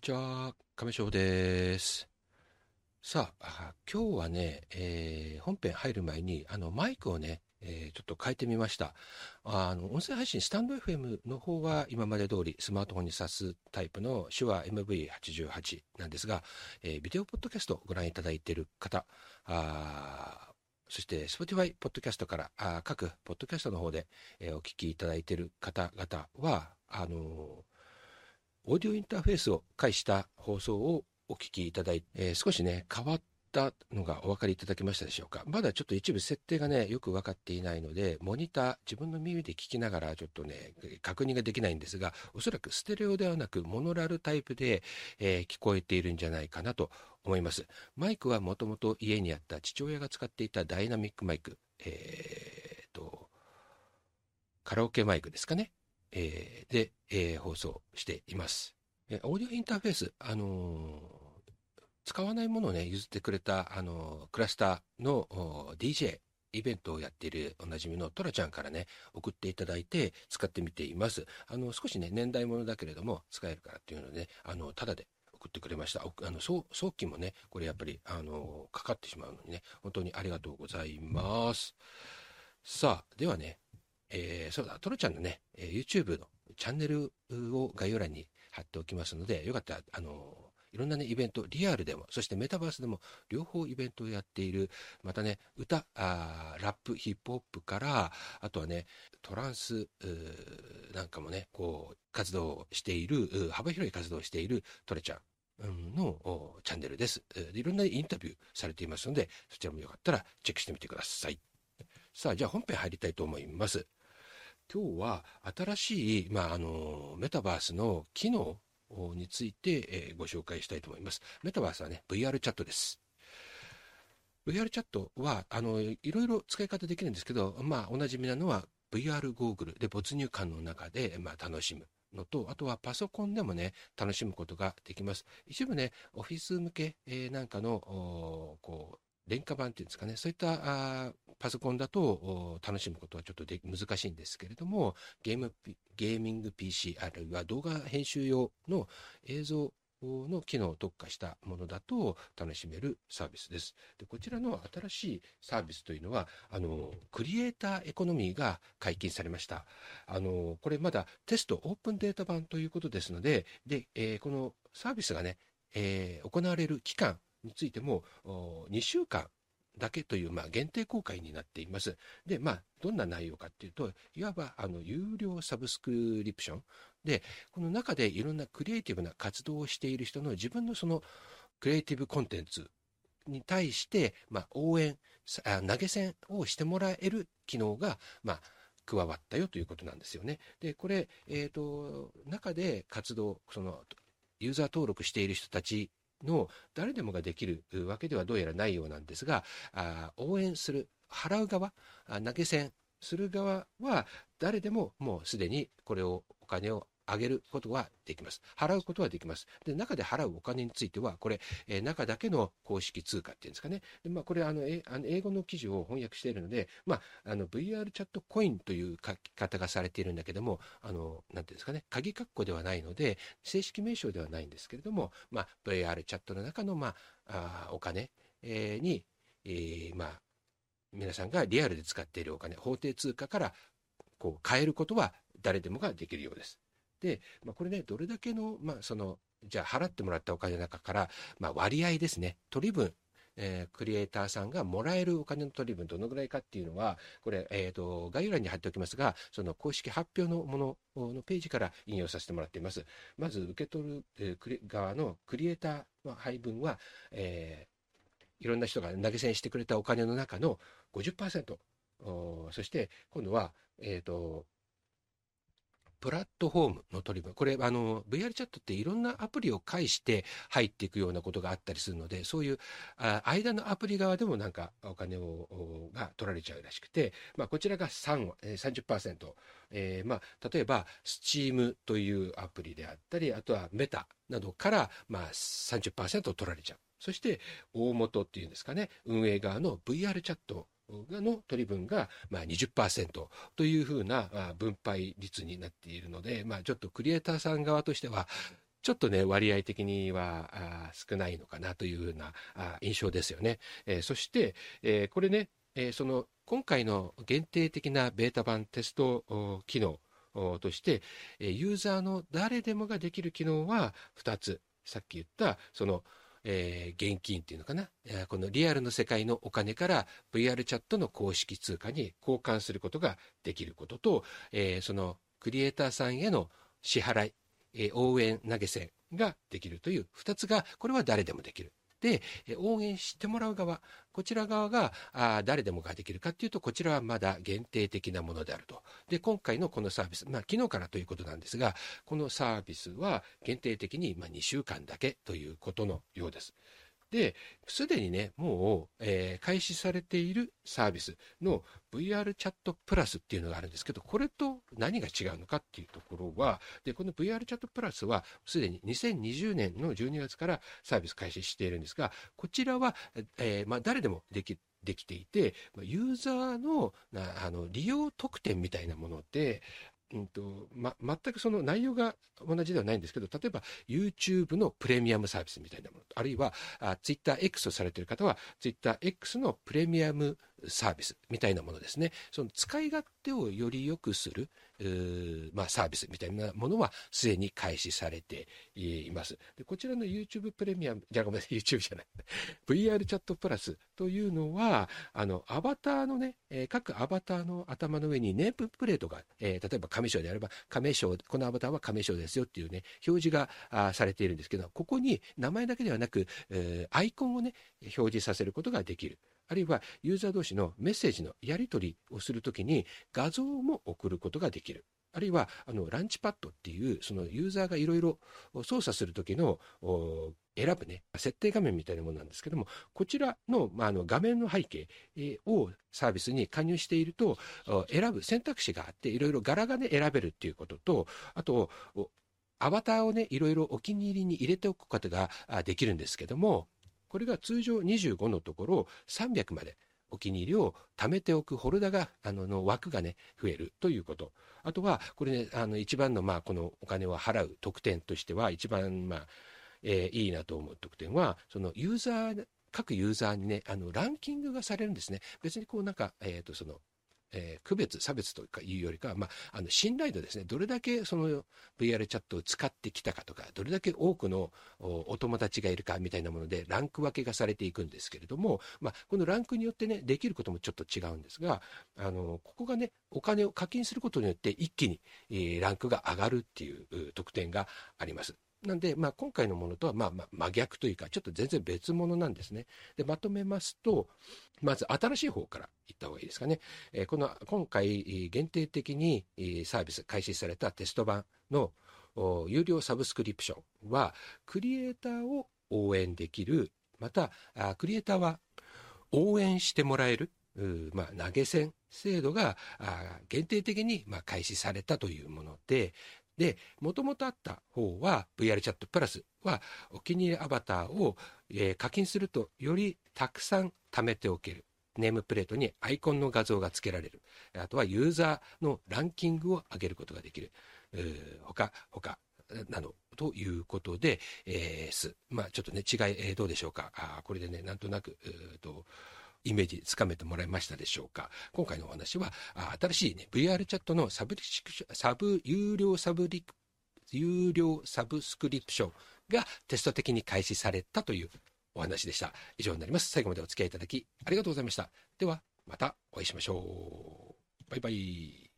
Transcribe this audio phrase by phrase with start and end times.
[0.00, 2.08] にちは、亀翔です。
[3.02, 8.94] さあ、今日はね、えー、本編入る前に、あの、マイクをね、えー、ちょっと変えてみました。
[9.44, 16.42] あの、音声配信、スタンド FM の方は今まで通りスマートフォンに挿すタイプの手話 MV88 なんですが、
[16.82, 19.04] えー、ビデオポッドキャストをご覧いただいている方、
[19.44, 20.48] あ
[20.88, 24.06] そして Spotify ポッドキャストからあ各ポッドキャストの方で、
[24.38, 27.64] えー、お聞きいただいている方々は、あの
[28.64, 35.42] オーディオインターフェースを介した放送をお聞きいただいて、えー、少しね、変わったのがお分かりいただけましたでしょうか。
[35.46, 44.82] まだちょっと一部設定がね、よく分かっていないので、モニター、自分の耳で聞きながらちょっとね、確認ができないんですが、おそらくステレオではなく、モノラルタイプで、
[45.18, 46.90] えー、聞こえているんじゃないかなと
[47.24, 47.66] 思います。
[47.96, 53.28] マイクはもともと家にあった父親が使っていたダイナミックマイク、えー、と、
[54.64, 55.72] カラオケマイクですかね。
[56.12, 58.74] えー、で、えー、放送しています。
[59.08, 66.20] えオーディオインターフェース、あのー、使わないものをね、譲ってくれた、あのクラスターのー DJ、
[66.52, 71.26] イベントをやっているおなじみのトラちゃんからね、送っていただいて使ってみています。
[71.46, 76.02] あの、少しね、年代物だけれども使えるからっていうので、ね、あの、ただで送ってくれました。
[76.02, 76.64] あの、送
[76.96, 81.74] 金もね、これやっぱり、あの、かかってしまうのにね、本当にありがとうございます。
[82.64, 83.59] さあ、ではね、
[84.10, 87.12] えー、そうだ、トロちゃんのね、えー、YouTube のチャンネル
[87.56, 94.70] を概要欄に貼っておきますので、よかったら、あのいろんなね、イベント、リアルでも、そしてメタバースでも、両方イベントをやっている、
[95.02, 98.86] またね、歌、あラップ、ヒップホップから、あとはね、
[99.20, 99.88] トランス、
[100.94, 107.22] なんかもね、こう、活動している、幅広い活動をしているトレちゃんのチャンネルです。
[107.52, 111.40] いろんなインタビューされていますので、そちらもよかったらチェックしてみてください。
[112.14, 113.86] さあ、じゃあ本編入りたいと思います。
[114.72, 115.24] 今日は
[115.56, 118.56] 新しい、まあ、あのメタバースの機能
[119.16, 119.70] について、
[120.10, 121.20] え、ご紹介したいと思います。
[121.42, 123.00] メタバースはね、VR チャットです。
[124.46, 131.86] VR チャットはあのいろいろ使い方できるんですけど、まあ、おなじみなのは VR ゴーグルで没入感の中で、まあ、楽しむ。
[132.12, 135.24] のと、あとはパソコンでもね、楽しむことができます。
[135.46, 145.52] 一部ね、オフィス向け、え、なんかの、こう、廉価版っていうんですかね、そういったあパソコンだと楽しむことはちょっとで難しいんですけれども、ゲーム、
[145.96, 148.86] ゲーミング PC あるいは動画編集用の
[149.26, 153.74] 映像の機能を特化したものだと楽しめるサービスです。
[153.98, 159.64] でこちらの新しいサービスというのは、あの、クリエイターエコノミーが解禁されました。
[160.06, 165.38] あの、これまだテストオープンデータ版ということですので、で、えー、このサービスがね、
[165.74, 169.28] えー、行われる期間、についても2週間
[169.78, 171.96] だけという、まあ、限定公開になっています。
[172.26, 176.62] で、まあ、どんな内容かっていうと、いわば、あの、有料サブスクリプション。
[177.04, 181.02] で、この中でいろんなクリエイティブな活動をしている人の自分のその
[181.60, 182.70] クリエイティブコンテンツ
[183.26, 184.98] に対して、まあ、応援、
[185.66, 188.40] 投げ銭をしてもらえる機能が、まあ、
[188.84, 190.40] 加わったよということなんですよね。
[190.58, 193.84] で、これ、えっ、ー、と、中で活動、その、
[194.40, 195.90] ユーザー登録している人たち
[196.24, 201.72] の誰でもができるわけではどうやらないようなんですが、あ応援する、払う側、
[202.24, 204.06] 投げ銭する側は
[204.38, 208.40] 誰でももうすでにこれをお金を上げることはできます。
[208.56, 209.46] 払うことはできます。
[209.64, 213.82] で、中で払うお金については、これ、えー、中だけの公式通貨っていうんですかね。
[214.02, 226.94] で、まあ、これ、あの、えあの英語の記事を翻訳しているので、まあ、あの、VR チャットコインという書き方がされているんだけども、あの、なんていうんですかね、鍵括弧ではないので、正式名称ではないんですけれども、まあ、VR チャットの中の、ま
[227.26, 228.10] あ、あお金、
[228.42, 229.04] えー、に、
[229.44, 230.20] えー、まあ、
[230.92, 233.54] 皆さんがリアルで使っているお金、法定通貨から
[234.18, 236.58] こう変えることは誰でもができるようです。
[237.00, 242.92] で、まあ、これね、どれだけの、まあ、その、じゃあ払ってもらったお金の中から、まあ、割合ですね、取り分、
[243.36, 252.84] えー、クリエイターさんがもらえるお金の取り分どのぐらいかっていうのは、これ、えっ、ー、と、概要欄に貼っておきますが、その公式発表のもののページから引用させてもらっています。
[253.16, 256.78] まず、受け取る、えー、側のクリエイターの配分は、
[257.12, 260.58] えー、いろんな人が投げ銭してくれたお金の中の
[260.92, 261.56] 50%、
[262.52, 264.44] そして、今度は、えっ、ー、と、
[266.00, 267.34] プラットフォームの取り分。
[267.34, 272.58] これ、あの、VR チャットっていろんなアプリを介して入っていくようなことがあったりするので、そういう、
[272.96, 279.34] あ間のアプリ側でもなんかお金を、が取られちゃうらしくて、まあ、こちらが3、30%。
[279.72, 286.78] えー、まあ、例えば、Steam というアプリであったり、あとはメタなどから、まあ30%取られちゃう。
[286.98, 287.40] そして、
[287.72, 290.66] 大元っていうんですかね、運営側の VR チャット
[291.10, 298.28] の取り分がまあ20%というふうな分配率になっているので、まあ、ちょっとクリエイターさん側としては、
[298.82, 302.32] ちょっとね、割合的には少ないのかなというふうな
[302.80, 303.58] 印象ですよね。
[303.86, 310.00] えー、そして、えー、これね、えー、その今回の限定的なベータ版テスト機能
[310.60, 311.02] として、
[311.38, 314.60] ユーザーの誰でもができる機能は2つ。
[314.84, 316.02] さっき言った、その、
[316.44, 317.90] えー、現金っていうのかな、
[318.28, 326.48] このリアルの世界のお金から VR チャットの公式通貨に交換することができることと、えー、そのクリエイターさんへの
[326.82, 327.34] 支払い、
[327.74, 331.72] えー、応援投げ銭ができるという2つが、これは誰でもできる。
[332.00, 332.22] で、
[332.56, 333.80] 応援してもらう側、
[334.12, 338.82] こちら側があ誰でもができるかというと、こちらはまだ限定的なものであると。
[339.08, 341.74] で、今回のこのサービス、まあ、昨日からということなんですが、
[342.04, 346.54] このサービスは限定的にまあ2週間だけということのようです。
[347.10, 347.34] で、
[347.66, 362.94] すでにね、もう、えー、開始されているサービスの VR チャットプラスっていうのがあるんですけど、これと何が違うのかっていうところは、で、この VR チャットプラスは、すでに2020年の12月からサービス開始しているんですが、こちらは、
[363.38, 369.62] えー、まあ、誰でもできできていて、ユーザーのあの利用特典みたいなもので、
[370.12, 372.16] うんとま、全くその内容が
[372.46, 382.12] 同じではないんですけど、例えば YouTube のプレミアムサービスみたいなもの、あるいはあ TwitterX をされている方は TwitterX のプレミアムサービスみたいなものですね。
[382.30, 384.48] その使い勝手をより良くする、
[385.52, 389.38] まあ、サービスみたいなものはすでに開始されています。
[389.56, 392.06] でこちらの YouTube プレミアム、じゃごめんなさい、 YouTube じゃない。
[392.66, 407.52] VR チャットプラスというのは、あの、アバターのね、え、各アバターの頭の上にネームプレートが、えー、例えば亀章であれば、亀章、このアバターは亀章ですよっていうね、表示があされているんですけど、ここに名前だけではなく、えー、アイコンをね、
[407.82, 409.18] 表示させることができる。
[409.50, 414.86] あるいはユーザー同士のメッセージのやり取りをするときに画像も送ることができる。
[415.12, 418.20] あるいはあのランチパッドっていうそのユーザーがいろいろ
[418.62, 419.58] 操作するときの
[420.56, 424.88] 選ぶね、設定画面みたいなものなんですけども、こちらの,、まあ、あの画面の背景
[425.46, 427.38] をサービスに加入していると、
[427.90, 431.70] 選ぶ選択肢があって、いろいろ柄がね、選べるっていうことと、あと、
[432.60, 435.30] アバターをね、いろいろお気に入りに入れておくことが
[435.64, 436.68] できるんですけども、
[437.10, 439.76] これが通常25のところを300まで
[440.10, 444.32] お気に入りを貯めておくホルダーが、あの、の枠がね、増えるということ。
[444.62, 449.26] あとは、これね、あの、一番の、まあ、このお金を払う特典としては、一番、まあ、
[449.82, 455.20] えー、いいなと思う特典は、そのユーザー、各ユーザーにね、あの、ランキングがされるんですね。
[455.42, 456.80] 別にこうなんか、えっ、ー、と、その、
[457.32, 461.44] えー、区別、差別というよりかは、まあ、あの信頼度ですね、どれだけその
[461.78, 471.62] VR チャットを使ってきたかとか、どれだけ多くのお友達がいるかみたいなもので、ランク分けがされていくんですけれども、まあ、このランクによってね、できることもちょっと違うんですが、
[471.96, 475.00] あのここがね、お金を課金することによって一気に、
[475.30, 477.68] えー、ランクが上がるっていう特典が
[477.98, 478.36] あります。
[478.62, 482.66] なんで、まあ、今回のものとはまあまあ真逆というか、ちょっと全然別物なんですね。
[482.96, 484.08] で、まとめますと、
[484.60, 486.60] まず新しい方からいった方がいいですかね。
[486.92, 489.24] えー、この今回限定的に
[489.64, 491.72] サービス開始されたテスト版の
[492.48, 494.14] 有料サブスクリプションは、
[494.44, 497.30] クリエイターを応援できる、また、
[497.78, 498.40] クリエイターは
[499.10, 500.30] 応援してもらえる、
[500.92, 502.56] まあ、投げ銭制度が
[503.28, 505.92] 限定的にまあ開始されたというもので、
[506.40, 511.14] で、もともとあった方は VR チャットプラスはお気に入りアバターを、
[511.50, 514.64] え、課金するとよりたくさん貯めておける。
[514.96, 517.20] ネームプレートにアイコンの画像が付けられる。
[517.58, 520.50] あとはユーザーのランキングを上げることができる。
[521.42, 522.18] 他、他、
[522.70, 525.14] などということで、えー、す。
[525.28, 526.90] まあちょっとね、違い、えー、どうでしょうか。
[526.96, 528.86] あこれでね、なんとなく、えーと
[529.44, 531.30] イメージつかめてもらえましたでしょうか？
[531.52, 532.32] 今回のお話は、
[532.80, 536.44] 新しいね、VR チャットのサブリシクシサブ、有料サブリ、
[537.10, 538.92] 有料サブスクリプション
[539.28, 541.30] がテスト的に開始されたという
[541.74, 542.32] お話でした。
[542.58, 543.08] 以上になります。
[543.08, 544.90] 最後までお付き合いいただきありがとうございました。
[545.18, 547.34] では、またお会いしましょ
[547.68, 547.70] う。
[547.70, 548.49] バイバイ。